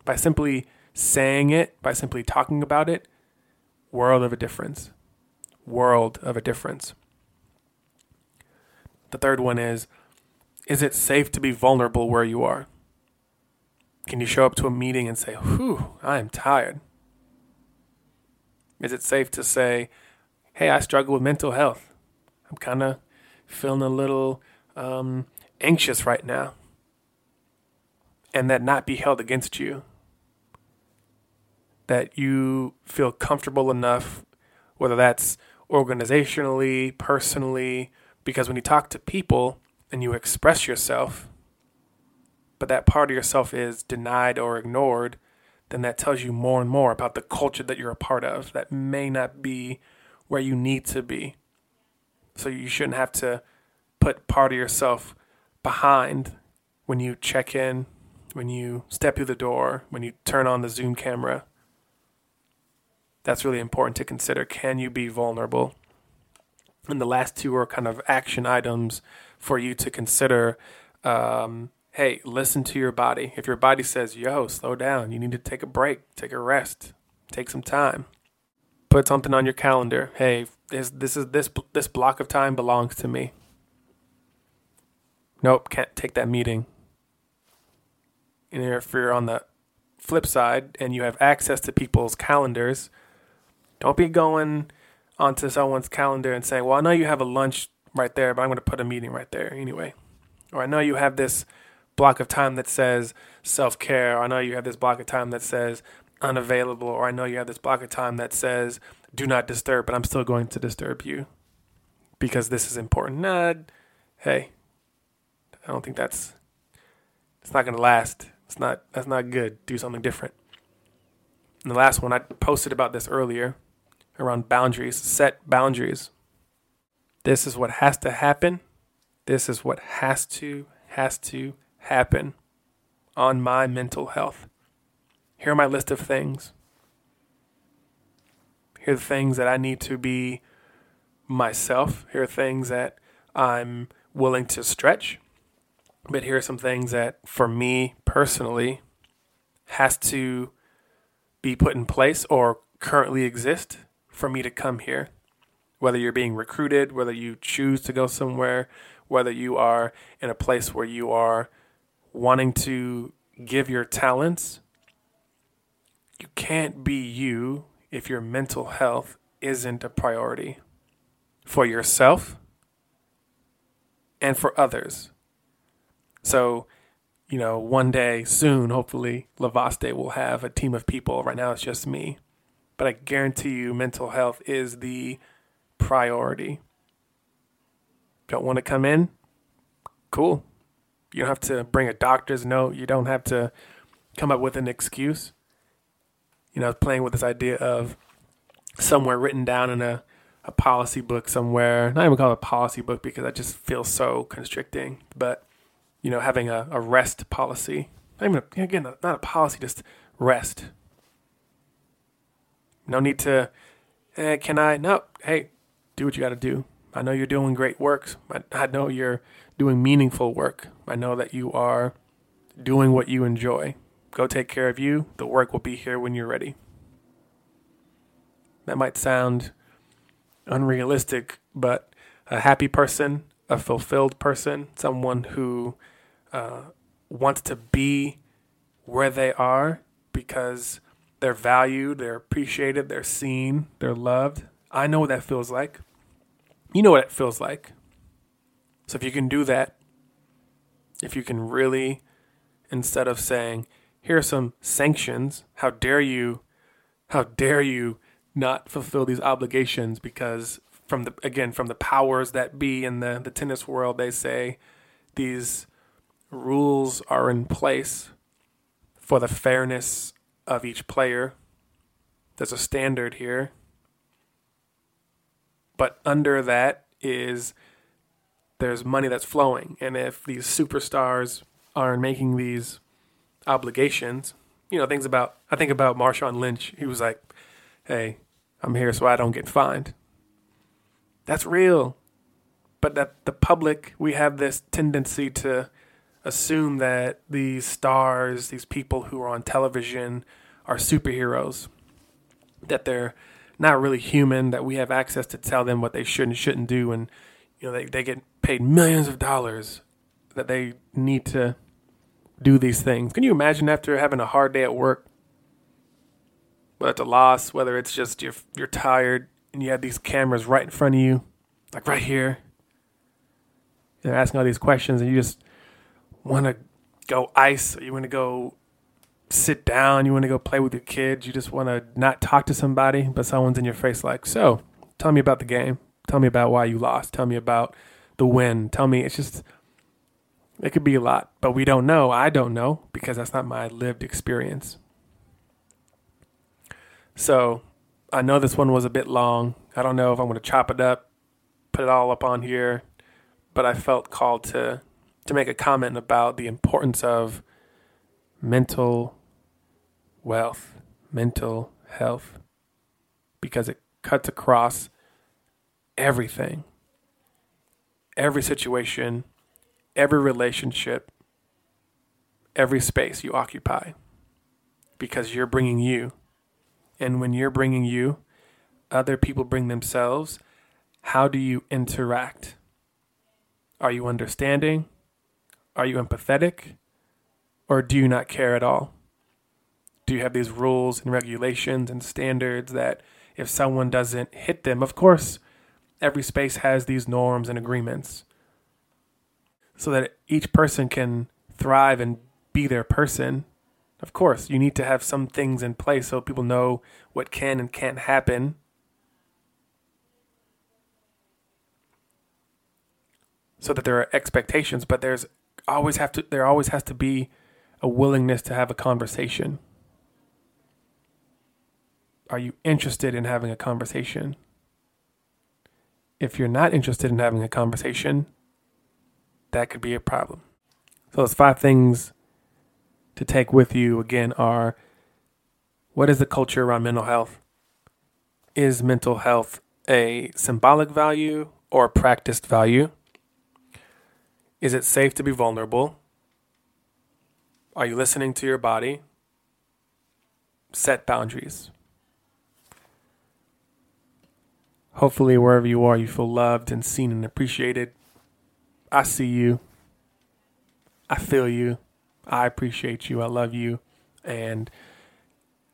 By 0.04 0.16
simply 0.16 0.68
saying 0.96 1.52
it, 1.52 1.80
by 1.84 1.94
simply 1.94 2.24
talking 2.24 2.64
about 2.64 2.90
it, 2.90 3.08
world 3.92 4.24
of 4.24 4.34
a 4.34 4.38
difference. 4.38 4.92
World 5.68 6.18
of 6.24 6.36
a 6.38 6.42
difference. 6.42 6.96
The 9.12 9.18
third 9.18 9.40
one 9.40 9.60
is 9.60 9.88
Is 10.68 10.82
it 10.82 10.96
safe 10.96 11.32
to 11.34 11.40
be 11.40 11.52
vulnerable 11.52 12.10
where 12.10 12.24
you 12.24 12.44
are? 12.44 12.68
Can 14.08 14.20
you 14.20 14.26
show 14.26 14.46
up 14.46 14.56
to 14.56 14.68
a 14.68 14.72
meeting 14.72 15.08
and 15.08 15.18
say, 15.18 15.34
Whew, 15.34 15.98
I 16.02 16.18
am 16.18 16.30
tired? 16.30 16.80
Is 18.80 18.94
it 18.94 19.04
safe 19.04 19.30
to 19.32 19.44
say, 19.44 19.90
Hey, 20.54 20.70
I 20.70 20.80
struggle 20.80 21.14
with 21.14 21.24
mental 21.24 21.52
health. 21.52 21.92
I'm 22.50 22.58
kind 22.58 22.82
of 22.82 22.98
feeling 23.46 23.82
a 23.82 23.90
little 23.90 24.42
um, 24.78 25.26
anxious 25.60 26.06
right 26.06 26.26
now. 26.26 26.54
And 28.34 28.50
that 28.50 28.62
not 28.62 28.86
be 28.86 28.96
held 28.96 29.20
against 29.20 29.60
you. 29.60 29.84
That 31.88 32.18
you 32.18 32.74
feel 32.86 33.12
comfortable 33.12 33.70
enough, 33.70 34.26
whether 34.78 34.96
that's 34.96 35.38
organizationally, 35.70 36.98
personally, 36.98 37.92
because 38.24 38.48
when 38.48 38.56
you 38.56 38.62
talk 38.62 38.90
to 38.90 39.00
people 39.00 39.60
and 39.92 40.02
you 40.02 40.14
express 40.14 40.68
yourself, 40.68 41.30
but 42.58 42.70
that 42.70 42.86
part 42.86 43.12
of 43.12 43.16
yourself 43.16 43.54
is 43.54 43.84
denied 43.84 44.40
or 44.40 44.58
ignored, 44.58 45.18
then 45.70 45.82
that 45.82 45.98
tells 45.98 46.24
you 46.24 46.32
more 46.32 46.62
and 46.62 46.70
more 46.70 46.92
about 46.92 47.16
the 47.16 47.22
culture 47.22 47.64
that 47.64 47.78
you're 47.78 47.92
a 47.92 47.96
part 47.96 48.24
of 48.24 48.54
that 48.54 48.72
may 48.72 49.10
not 49.10 49.42
be 49.42 49.80
where 50.28 50.42
you 50.42 50.56
need 50.56 50.86
to 50.86 51.02
be. 51.02 51.36
So 52.36 52.50
you 52.50 52.68
shouldn't 52.68 52.96
have 52.96 53.12
to 53.14 53.42
put 54.00 54.28
part 54.28 54.52
of 54.52 54.58
yourself 54.58 55.16
behind 55.64 56.34
when 56.86 57.00
you 57.00 57.16
check 57.20 57.56
in, 57.56 57.86
when 58.34 58.50
you 58.50 58.84
step 58.90 59.16
through 59.16 59.26
the 59.26 59.36
door, 59.36 59.86
when 59.90 60.04
you 60.04 60.14
turn 60.26 60.46
on 60.48 60.62
the 60.62 60.70
Zoom 60.70 60.96
camera. 60.96 61.46
That's 63.26 63.44
really 63.44 63.60
important 63.60 63.98
to 63.98 64.06
consider. 64.06 64.46
Can 64.46 64.78
you 64.78 64.92
be 64.92 65.08
vulnerable? 65.08 65.74
And 66.88 67.02
the 67.02 67.06
last 67.06 67.36
two 67.36 67.56
are 67.56 67.66
kind 67.66 67.88
of 67.88 68.00
action 68.08 68.46
items 68.46 69.02
for 69.40 69.58
you 69.58 69.74
to 69.74 69.90
consider. 69.90 70.60
Um, 71.04 71.72
hey, 71.94 72.22
listen 72.24 72.64
to 72.66 72.78
your 72.78 72.92
body. 72.92 73.34
If 73.36 73.48
your 73.48 73.56
body 73.56 73.82
says, 73.82 74.16
yo, 74.16 74.46
slow 74.46 74.76
down, 74.76 75.12
you 75.12 75.18
need 75.18 75.32
to 75.32 75.40
take 75.40 75.64
a 75.64 75.68
break, 75.68 76.02
take 76.16 76.32
a 76.32 76.38
rest, 76.38 76.94
take 77.32 77.50
some 77.50 77.64
time. 77.64 78.06
Put 78.90 79.08
something 79.08 79.34
on 79.34 79.44
your 79.44 79.56
calendar. 79.56 80.12
Hey, 80.16 80.46
this, 80.70 80.92
this 80.92 81.18
is 81.18 81.32
this 81.32 81.50
this 81.74 81.88
block 81.88 82.20
of 82.20 82.28
time 82.28 82.56
belongs 82.56 82.96
to 82.98 83.08
me. 83.08 83.34
Nope, 85.42 85.70
can't 85.70 85.96
take 85.96 86.14
that 86.14 86.30
meeting. 86.30 86.68
And 88.52 88.64
if 88.64 88.94
you're 88.94 89.12
on 89.12 89.26
the 89.26 89.44
flip 89.98 90.28
side 90.28 90.78
and 90.80 90.94
you 90.94 91.02
have 91.02 91.18
access 91.20 91.60
to 91.62 91.72
people's 91.72 92.14
calendars, 92.14 92.92
don't 93.80 93.98
be 93.98 94.08
going 94.08 94.72
onto 95.18 95.50
someone's 95.50 95.88
calendar 95.90 96.34
and 96.34 96.46
saying, 96.46 96.66
Well, 96.66 96.78
I 96.78 96.82
know 96.82 96.92
you 96.92 97.06
have 97.06 97.22
a 97.22 97.26
lunch 97.26 97.70
right 97.94 98.14
there, 98.16 98.34
but 98.34 98.42
I'm 98.42 98.50
going 98.50 98.58
to 98.58 98.62
put 98.62 98.82
a 98.82 98.84
meeting 98.84 99.12
right 99.12 99.32
there 99.32 99.54
anyway. 99.54 99.94
Or 100.52 100.62
I 100.62 100.66
know 100.66 100.80
you 100.80 100.96
have 100.96 101.16
this 101.16 101.46
block 101.96 102.20
of 102.20 102.28
time 102.28 102.56
that 102.56 102.68
says 102.68 103.14
self 103.44 103.80
care. 103.80 104.18
or 104.18 104.24
I 104.24 104.28
know 104.28 104.40
you 104.40 104.56
have 104.56 104.64
this 104.64 104.76
block 104.76 105.00
of 105.00 105.06
time 105.06 105.32
that 105.32 105.42
says 105.42 105.82
unavailable. 106.22 106.88
Or 106.88 107.08
I 107.08 107.12
know 107.12 107.26
you 107.26 107.38
have 107.38 107.48
this 107.48 107.58
block 107.58 107.82
of 107.82 107.90
time 107.90 108.18
that 108.18 108.34
says 108.34 108.80
do 109.14 109.26
not 109.26 109.48
disturb, 109.48 109.86
but 109.86 109.96
I'm 109.96 110.04
still 110.04 110.24
going 110.24 110.48
to 110.48 110.60
disturb 110.60 111.04
you 111.04 111.26
because 112.20 112.50
this 112.50 112.70
is 112.70 112.78
important. 112.78 113.20
Nah, 113.20 113.54
hey, 114.18 114.50
I 115.66 115.72
don't 115.72 115.84
think 115.84 115.96
that's, 115.96 116.34
it's 117.42 117.54
not 117.54 117.64
going 117.64 117.76
to 117.76 117.82
last. 117.82 118.30
It's 118.46 118.60
not, 118.60 118.84
that's 118.92 119.08
not 119.08 119.30
good. 119.30 119.66
Do 119.66 119.78
something 119.78 120.02
different. 120.02 120.34
And 121.64 121.72
the 121.72 121.78
last 121.78 122.02
one, 122.02 122.14
I 122.14 122.20
posted 122.20 122.72
about 122.72 122.94
this 122.94 123.08
earlier 123.08 123.56
around 124.20 124.50
boundaries. 124.50 124.96
Set 124.96 125.48
boundaries. 125.50 126.12
This 127.24 127.48
is 127.48 127.58
what 127.58 127.72
has 127.72 127.98
to 128.00 128.12
happen. 128.12 128.60
This 129.26 129.50
is 129.50 129.64
what 129.64 129.80
has 129.80 130.26
to, 130.28 130.68
has 130.90 131.18
to 131.20 131.54
happen 131.78 132.36
on 133.18 133.42
my 133.42 133.68
mental 133.68 134.08
health. 134.08 134.48
Here 135.38 135.52
are 135.54 135.56
my 135.56 135.66
list 135.66 135.92
of 135.92 136.00
things. 136.00 136.54
Here 138.80 138.94
are 138.94 138.98
the 138.98 139.04
things 139.04 139.38
that 139.38 139.48
I 139.48 139.58
need 139.58 139.80
to 139.82 139.98
be 139.98 140.42
myself. 141.28 142.06
Here 142.12 142.24
are 142.24 142.28
things 142.28 142.70
that 142.70 142.98
I'm 143.34 143.88
willing 144.14 144.46
to 144.48 144.64
stretch. 144.64 145.20
But 146.08 146.24
here 146.24 146.38
are 146.38 146.42
some 146.42 146.60
things 146.60 146.92
that, 146.92 147.18
for 147.26 147.48
me 147.48 147.96
personally, 148.06 148.82
has 149.66 149.98
to 149.98 150.52
be 151.42 151.56
put 151.56 151.76
in 151.76 151.86
place 151.86 152.26
or 152.30 152.60
currently 152.80 153.24
exist 153.24 153.80
for 154.16 154.30
me 154.30 154.42
to 154.42 154.50
come 154.50 154.80
here. 154.80 155.10
Whether 155.80 155.98
you're 155.98 156.12
being 156.12 156.36
recruited, 156.36 156.94
whether 156.94 157.12
you 157.12 157.38
choose 157.40 157.82
to 157.82 157.94
go 157.94 158.08
somewhere, 158.08 158.70
whether 159.08 159.32
you 159.32 159.58
are 159.58 159.94
in 160.22 160.30
a 160.30 160.36
place 160.36 160.74
where 160.74 160.86
you 160.86 161.12
are 161.12 161.50
wanting 162.14 162.54
to 162.54 163.14
give 163.44 163.70
your 163.70 163.84
talents, 163.84 164.62
you 166.20 166.28
can't 166.36 166.84
be 166.84 166.96
you 166.96 167.66
if 167.92 168.10
your 168.10 168.22
mental 168.22 168.66
health 168.66 169.18
isn't 169.42 169.84
a 169.84 169.90
priority 169.90 170.58
for 171.46 171.66
yourself 171.66 172.38
and 174.22 174.38
for 174.38 174.60
others. 174.60 175.12
So, 176.24 176.68
you 177.30 177.38
know, 177.38 177.60
one 177.60 177.92
day 177.92 178.24
soon, 178.24 178.70
hopefully, 178.70 179.28
Lovaste 179.40 179.92
will 179.94 180.12
have 180.12 180.44
a 180.44 180.50
team 180.50 180.74
of 180.74 180.88
people. 180.88 181.22
Right 181.22 181.36
now, 181.36 181.52
it's 181.52 181.62
just 181.62 181.86
me. 181.86 182.18
But 182.78 182.88
I 182.88 182.92
guarantee 182.92 183.56
you, 183.56 183.74
mental 183.74 184.10
health 184.10 184.42
is 184.46 184.80
the 184.80 185.20
priority. 185.78 186.60
Don't 188.28 188.44
want 188.44 188.58
to 188.58 188.62
come 188.62 188.86
in? 188.86 189.10
Cool. 190.12 190.44
You 191.14 191.22
don't 191.22 191.30
have 191.30 191.40
to 191.42 191.64
bring 191.64 191.88
a 191.88 191.94
doctor's 191.94 192.46
note. 192.46 192.76
You 192.76 192.86
don't 192.86 193.06
have 193.06 193.24
to 193.26 193.52
come 194.18 194.32
up 194.32 194.40
with 194.40 194.58
an 194.58 194.68
excuse. 194.68 195.32
You 196.54 196.62
know, 196.62 196.74
playing 196.74 197.04
with 197.04 197.14
this 197.14 197.24
idea 197.24 197.56
of 197.56 197.96
somewhere 198.80 199.18
written 199.18 199.46
down 199.46 199.70
in 199.70 199.82
a, 199.82 200.04
a 200.44 200.52
policy 200.52 201.02
book 201.02 201.30
somewhere. 201.30 201.94
Not 201.94 202.06
even 202.06 202.18
call 202.18 202.32
it 202.32 202.34
a 202.34 202.38
policy 202.38 202.82
book 202.82 203.02
because 203.02 203.24
that 203.24 203.36
just 203.36 203.56
feels 203.56 203.88
so 203.88 204.24
constricting. 204.26 205.04
But, 205.16 205.48
you 206.02 206.10
know, 206.12 206.20
having 206.20 206.50
a, 206.50 206.68
a 206.72 206.82
rest 206.82 207.30
policy. 207.30 207.90
Not 208.20 208.30
even, 208.30 208.44
a, 208.58 208.62
again, 208.62 208.84
not 208.84 209.16
a 209.16 209.18
policy, 209.20 209.60
just 209.60 209.84
rest. 210.20 210.66
No 212.88 213.00
need 213.00 213.20
to, 213.20 213.50
eh, 214.18 214.38
can 214.38 214.60
I? 214.60 214.78
No, 214.78 215.04
hey, 215.24 215.50
do 215.96 216.06
what 216.06 216.16
you 216.16 216.22
got 216.22 216.30
to 216.30 216.36
do. 216.36 216.66
I 216.94 217.02
know 217.02 217.12
you're 217.12 217.28
doing 217.28 217.54
great 217.54 217.80
work. 217.80 218.16
I 218.52 218.68
know 218.68 218.88
you're 218.88 219.22
doing 219.58 219.84
meaningful 219.84 220.34
work. 220.34 220.70
I 220.88 220.96
know 220.96 221.16
that 221.16 221.34
you 221.34 221.52
are 221.52 221.94
doing 222.62 222.94
what 222.94 223.10
you 223.10 223.24
enjoy. 223.24 223.76
Go 224.12 224.28
take 224.28 224.48
care 224.48 224.70
of 224.70 224.80
you. 224.80 225.08
The 225.18 225.26
work 225.26 225.52
will 225.52 225.60
be 225.60 225.76
here 225.76 226.00
when 226.00 226.16
you're 226.16 226.28
ready. 226.28 226.56
That 228.66 228.78
might 228.78 228.98
sound 228.98 229.52
unrealistic, 230.48 231.40
but 231.54 231.94
a 232.28 232.40
happy 232.40 232.68
person, 232.68 233.24
a 233.50 233.58
fulfilled 233.58 234.18
person, 234.18 234.68
someone 234.76 235.24
who 235.24 235.76
uh, 236.32 236.62
wants 237.10 237.42
to 237.42 237.56
be 237.56 238.20
where 238.86 239.10
they 239.10 239.34
are 239.34 239.82
because 240.14 240.80
they're 241.26 241.34
valued, 241.34 241.98
they're 241.98 242.18
appreciated, 242.18 242.88
they're 242.88 243.02
seen, 243.02 243.66
they're 243.80 243.96
loved. 243.96 244.44
I 244.70 244.86
know 244.86 245.00
what 245.00 245.10
that 245.10 245.24
feels 245.24 245.50
like. 245.50 245.80
You 246.72 246.84
know 246.84 246.92
what 246.92 247.06
it 247.06 247.12
feels 247.12 247.42
like. 247.42 247.72
So 248.86 248.96
if 248.96 249.04
you 249.04 249.10
can 249.10 249.28
do 249.28 249.44
that, 249.46 249.76
if 251.02 251.16
you 251.16 251.24
can 251.24 251.40
really, 251.40 252.04
instead 252.70 253.08
of 253.08 253.20
saying, 253.20 253.66
here 254.00 254.20
are 254.20 254.22
some 254.22 254.54
sanctions, 254.62 255.46
how 255.56 255.72
dare 255.72 256.00
you, 256.00 256.42
how 257.08 257.24
dare 257.24 257.64
you 257.64 257.98
not 258.36 258.70
fulfill 258.70 259.04
these 259.04 259.22
obligations 259.22 259.98
because 259.98 260.62
from 260.86 261.06
the 261.06 261.14
again 261.24 261.52
from 261.52 261.66
the 261.66 261.74
powers 261.74 262.34
that 262.34 262.60
be 262.60 262.86
in 262.86 263.00
the, 263.00 263.20
the 263.24 263.32
tennis 263.32 263.68
world 263.68 263.98
they 263.98 264.12
say 264.12 264.60
these 265.16 265.66
rules 266.30 267.02
are 267.08 267.32
in 267.32 267.46
place 267.46 268.10
for 269.00 269.20
the 269.20 269.28
fairness 269.28 270.14
of 270.48 270.66
each 270.66 270.88
player. 270.88 271.34
There's 272.38 272.52
a 272.52 272.58
standard 272.58 273.16
here. 273.16 273.52
But 275.78 276.00
under 276.06 276.42
that 276.42 276.86
is 277.02 277.54
there's 278.60 278.86
money 278.86 279.08
that's 279.08 279.26
flowing. 279.26 279.78
And 279.82 279.98
if 279.98 280.24
these 280.24 280.46
superstars 280.46 281.44
aren't 281.76 282.02
making 282.02 282.38
these 282.38 282.80
obligations, 283.48 284.34
you 284.70 284.80
know, 284.80 284.86
things 284.86 285.06
about, 285.06 285.38
I 285.52 285.56
think 285.56 285.72
about 285.72 285.98
Marshawn 285.98 286.38
Lynch. 286.38 286.74
He 286.78 286.86
was 286.86 287.02
like, 287.02 287.22
hey, 287.84 288.18
I'm 288.62 288.76
here 288.76 288.94
so 288.94 289.06
I 289.06 289.16
don't 289.16 289.32
get 289.32 289.48
fined. 289.48 289.94
That's 291.26 291.46
real. 291.46 291.98
But 292.82 292.96
that 292.96 293.16
the 293.26 293.32
public, 293.32 293.94
we 293.98 294.14
have 294.14 294.38
this 294.38 294.64
tendency 294.72 295.30
to 295.32 295.70
assume 296.26 296.80
that 296.80 297.22
these 297.30 297.66
stars, 297.66 298.50
these 298.50 298.66
people 298.66 299.04
who 299.04 299.22
are 299.22 299.30
on 299.30 299.44
television, 299.44 300.26
are 300.66 300.78
superheroes, 300.78 301.68
that 302.68 302.84
they're 302.84 303.14
not 303.58 303.80
really 303.80 304.00
human, 304.00 304.50
that 304.50 304.66
we 304.66 304.76
have 304.76 304.92
access 304.92 305.26
to 305.28 305.38
tell 305.38 305.64
them 305.64 305.80
what 305.80 305.94
they 305.94 306.04
should 306.04 306.28
and 306.28 306.38
shouldn't 306.38 306.68
do, 306.68 306.92
and 306.92 307.10
you 307.60 307.68
know 307.68 307.72
they, 307.72 307.86
they 307.86 308.04
get 308.04 308.22
paid 308.42 308.62
millions 308.62 309.08
of 309.08 309.20
dollars 309.20 309.82
that 310.34 310.48
they 310.48 310.74
need 310.94 311.26
to 311.26 311.56
do 312.42 312.58
these 312.58 312.82
things. 312.82 313.14
Can 313.14 313.24
you 313.24 313.32
imagine 313.32 313.70
after 313.70 313.98
having 313.98 314.20
a 314.20 314.26
hard 314.26 314.52
day 314.52 314.64
at 314.64 314.76
work, 314.76 315.06
whether 316.80 316.92
it's 316.92 317.00
a 317.00 317.06
loss, 317.06 317.54
whether 317.54 317.78
it's 317.78 317.94
just 317.94 318.22
you're 318.22 318.36
you're 318.58 318.68
tired 318.68 319.30
and 319.54 319.64
you 319.64 319.70
have 319.70 319.82
these 319.82 319.98
cameras 319.98 320.46
right 320.46 320.64
in 320.64 320.70
front 320.70 320.96
of 320.96 321.02
you, 321.02 321.24
like 321.74 321.88
right 321.88 322.04
here. 322.04 322.40
They're 324.02 324.14
asking 324.14 324.40
all 324.40 324.44
these 324.44 324.58
questions 324.58 325.02
and 325.02 325.10
you 325.10 325.16
just 325.16 325.45
want 326.26 326.46
to 326.46 326.58
go 327.08 327.32
ice, 327.36 327.78
you 327.80 327.94
want 327.94 328.04
to 328.04 328.10
go 328.10 328.56
sit 329.30 329.66
down, 329.66 330.06
you 330.06 330.12
want 330.12 330.24
to 330.24 330.30
go 330.30 330.38
play 330.40 330.60
with 330.60 330.74
your 330.74 330.82
kids, 330.82 331.26
you 331.26 331.34
just 331.34 331.52
want 331.52 331.68
to 331.70 331.84
not 332.00 332.22
talk 332.22 332.46
to 332.48 332.54
somebody, 332.54 333.04
but 333.04 333.26
someone's 333.26 333.58
in 333.58 333.66
your 333.66 333.74
face 333.74 334.04
like, 334.04 334.26
"So, 334.26 334.62
tell 334.98 335.12
me 335.12 335.20
about 335.20 335.40
the 335.40 335.46
game. 335.46 335.78
Tell 336.08 336.20
me 336.20 336.28
about 336.28 336.52
why 336.52 336.66
you 336.66 336.78
lost. 336.78 337.14
Tell 337.14 337.26
me 337.26 337.36
about 337.36 337.76
the 338.18 338.26
win. 338.26 338.70
Tell 338.70 338.88
me." 338.88 339.04
It's 339.04 339.16
just 339.16 339.44
it 340.62 340.72
could 340.72 340.84
be 340.84 340.96
a 340.96 341.02
lot, 341.02 341.32
but 341.42 341.52
we 341.52 341.66
don't 341.66 341.86
know. 341.86 342.12
I 342.12 342.30
don't 342.30 342.54
know 342.54 342.82
because 342.94 343.18
that's 343.18 343.34
not 343.34 343.46
my 343.46 343.68
lived 343.68 344.04
experience. 344.04 344.78
So, 347.16 347.62
I 348.12 348.22
know 348.22 348.40
this 348.40 348.58
one 348.58 348.72
was 348.72 348.86
a 348.86 348.90
bit 348.90 349.08
long. 349.08 349.56
I 349.76 349.84
don't 349.84 349.96
know 349.96 350.14
if 350.14 350.20
I'm 350.20 350.28
going 350.28 350.36
to 350.36 350.42
chop 350.42 350.72
it 350.72 350.80
up, 350.80 351.10
put 351.72 351.84
it 351.84 351.90
all 351.90 352.12
up 352.12 352.24
on 352.24 352.42
here, 352.42 352.84
but 353.54 353.66
I 353.66 353.74
felt 353.74 354.10
called 354.10 354.44
to 354.46 354.82
to 355.26 355.34
make 355.34 355.48
a 355.48 355.54
comment 355.54 355.98
about 355.98 356.38
the 356.38 356.46
importance 356.46 357.04
of 357.04 357.42
mental 358.42 359.16
wealth, 360.24 360.76
mental 361.12 361.72
health, 361.90 362.40
because 363.42 363.68
it 363.68 363.82
cuts 364.04 364.30
across 364.30 364.90
everything, 365.98 366.64
every 368.16 368.44
situation, 368.44 369.24
every 369.96 370.20
relationship, 370.20 371.12
every 372.56 372.80
space 372.80 373.24
you 373.24 373.32
occupy, 373.34 373.94
because 375.00 375.34
you're 375.34 375.48
bringing 375.48 375.80
you. 375.80 376.12
And 377.00 377.20
when 377.20 377.34
you're 377.34 377.50
bringing 377.50 377.84
you, 377.84 378.18
other 378.92 379.18
people 379.18 379.44
bring 379.44 379.68
themselves. 379.68 380.40
How 381.02 381.28
do 381.28 381.40
you 381.40 381.64
interact? 381.70 382.56
Are 383.82 383.92
you 383.92 384.08
understanding? 384.08 384.86
Are 385.76 385.86
you 385.86 385.98
empathetic? 385.98 386.78
Or 387.68 387.82
do 387.82 387.98
you 387.98 388.08
not 388.08 388.28
care 388.28 388.56
at 388.56 388.64
all? 388.64 388.94
Do 390.06 390.14
you 390.14 390.22
have 390.22 390.34
these 390.34 390.52
rules 390.52 391.02
and 391.02 391.12
regulations 391.12 391.90
and 391.90 392.04
standards 392.04 392.72
that 392.74 393.02
if 393.36 393.50
someone 393.50 393.90
doesn't 393.90 394.34
hit 394.34 394.64
them, 394.64 394.84
of 394.84 394.96
course, 394.96 395.40
every 396.00 396.24
space 396.24 396.58
has 396.58 396.86
these 396.86 397.08
norms 397.08 397.50
and 397.50 397.58
agreements 397.58 398.24
so 399.76 399.92
that 399.92 400.16
each 400.28 400.54
person 400.54 400.88
can 400.88 401.28
thrive 401.58 402.00
and 402.00 402.18
be 402.54 402.68
their 402.68 402.84
person. 402.84 403.46
Of 404.02 404.14
course, 404.14 404.50
you 404.50 404.60
need 404.60 404.76
to 404.76 404.86
have 404.86 405.04
some 405.04 405.28
things 405.28 405.64
in 405.64 405.74
place 405.74 406.08
so 406.08 406.22
people 406.22 406.44
know 406.44 406.82
what 407.14 407.32
can 407.32 407.60
and 407.60 407.72
can't 407.72 408.00
happen. 408.00 408.56
So 413.60 413.74
that 413.74 413.84
there 413.84 413.98
are 413.98 414.10
expectations, 414.14 414.86
but 414.86 415.02
there's 415.02 415.26
always 415.68 415.98
have 415.98 416.12
to 416.14 416.26
there 416.30 416.46
always 416.46 416.70
has 416.70 416.84
to 416.84 416.94
be 416.94 417.30
a 417.82 417.88
willingness 417.88 418.42
to 418.44 418.54
have 418.54 418.72
a 418.72 418.76
conversation. 418.76 419.60
Are 422.30 422.40
you 422.40 422.54
interested 422.64 423.14
in 423.14 423.26
having 423.26 423.52
a 423.52 423.56
conversation? 423.56 424.36
If 426.20 426.40
you're 426.40 426.48
not 426.48 426.74
interested 426.74 427.12
in 427.12 427.20
having 427.20 427.44
a 427.44 427.50
conversation, 427.50 428.26
that 429.52 429.70
could 429.70 429.82
be 429.82 429.94
a 429.94 430.00
problem. 430.00 430.42
So, 431.14 431.22
those 431.22 431.34
five 431.34 431.60
things 431.60 432.14
to 433.16 433.26
take 433.26 433.54
with 433.54 433.76
you 433.76 434.00
again 434.00 434.34
are 434.34 434.76
what 435.94 436.10
is 436.10 436.20
the 436.20 436.26
culture 436.26 436.64
around 436.64 436.84
mental 436.84 437.04
health? 437.04 437.40
Is 438.56 438.82
mental 438.82 439.20
health 439.20 439.62
a 439.88 440.32
symbolic 440.36 440.90
value 440.90 441.50
or 441.70 441.86
a 441.86 441.90
practiced 441.90 442.48
value? 442.48 442.90
Is 444.66 444.74
it 444.74 444.84
safe 444.84 445.14
to 445.14 445.22
be 445.22 445.30
vulnerable? 445.30 446.00
Are 447.76 447.86
you 447.86 447.96
listening 447.96 448.34
to 448.34 448.48
your 448.48 448.58
body? 448.58 449.02
Set 450.74 451.06
boundaries. 451.06 451.70
Hopefully, 454.94 455.38
wherever 455.38 455.68
you 455.68 455.84
are, 455.84 455.96
you 455.96 456.08
feel 456.08 456.34
loved 456.34 456.72
and 456.72 456.84
seen 456.84 457.12
and 457.12 457.24
appreciated. 457.24 457.92
I 458.92 459.04
see 459.04 459.28
you. 459.28 459.60
I 461.12 461.20
feel 461.20 461.48
you. 461.48 461.78
I 462.26 462.48
appreciate 462.48 463.08
you. 463.08 463.22
I 463.22 463.28
love 463.28 463.54
you. 463.54 463.82
And 464.24 464.72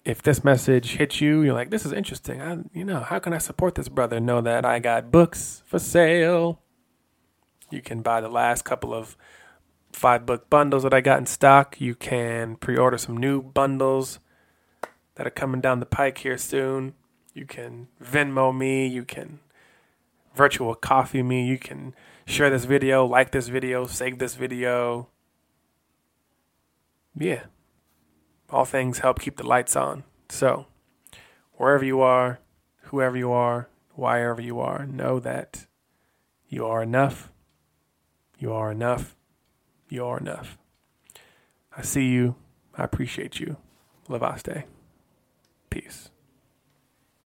if 0.04 0.22
this 0.22 0.44
message 0.44 0.98
hits 0.98 1.22
you, 1.22 1.44
you're 1.44 1.54
like, 1.54 1.70
this 1.70 1.86
is 1.86 1.94
interesting. 1.94 2.42
I, 2.42 2.58
you 2.74 2.84
know, 2.84 3.00
how 3.00 3.20
can 3.20 3.32
I 3.32 3.38
support 3.38 3.76
this 3.76 3.88
brother? 3.88 4.20
Know 4.20 4.42
that 4.42 4.66
I 4.66 4.80
got 4.80 5.12
books 5.12 5.64
for 5.66 5.80
sale. 5.80 6.60
You 7.72 7.82
can 7.82 8.02
buy 8.02 8.22
the 8.22 8.30
last 8.30 8.64
couple 8.64 8.94
of 8.94 9.18
five 9.94 10.26
book 10.26 10.50
bundles 10.50 10.84
that 10.84 10.94
I 10.94 11.02
got 11.02 11.20
in 11.20 11.26
stock. 11.26 11.80
You 11.80 11.96
can 11.96 12.56
pre 12.58 12.78
order 12.78 12.98
some 12.98 13.18
new 13.18 13.42
bundles 13.42 14.20
that 15.16 15.26
are 15.26 15.32
coming 15.32 15.62
down 15.62 15.80
the 15.80 15.86
pike 15.86 16.20
here 16.20 16.38
soon. 16.38 16.94
You 17.34 17.46
can 17.46 17.88
Venmo 18.04 18.56
me. 18.56 18.88
You 18.88 19.04
can 19.04 19.40
virtual 20.36 20.76
coffee 20.76 21.24
me. 21.24 21.48
You 21.48 21.58
can 21.58 21.96
share 22.26 22.50
this 22.50 22.66
video, 22.66 23.06
like 23.06 23.32
this 23.32 23.48
video, 23.48 23.86
save 23.86 24.20
this 24.20 24.36
video. 24.36 25.08
Yeah. 27.18 27.44
All 28.50 28.66
things 28.66 29.00
help 29.00 29.20
keep 29.20 29.38
the 29.38 29.48
lights 29.48 29.76
on. 29.76 30.04
So, 30.30 30.66
wherever 31.54 31.86
you 31.86 32.02
are, 32.02 32.40
whoever 32.84 33.18
you 33.18 33.32
are, 33.32 33.70
wherever 33.96 34.42
you 34.42 34.60
are, 34.60 34.86
know 34.86 35.20
that 35.20 35.68
you 36.48 36.66
are 36.66 36.84
enough. 36.84 37.31
You 38.42 38.54
are 38.54 38.72
enough. 38.72 39.16
You 39.88 40.04
are 40.06 40.18
enough. 40.18 40.58
I 41.78 41.84
see 41.84 42.08
you. 42.08 42.38
I 42.76 42.84
appreciate 42.84 43.40
you. 43.40 43.58
Lovaste. 44.10 44.64
Peace. 45.70 46.10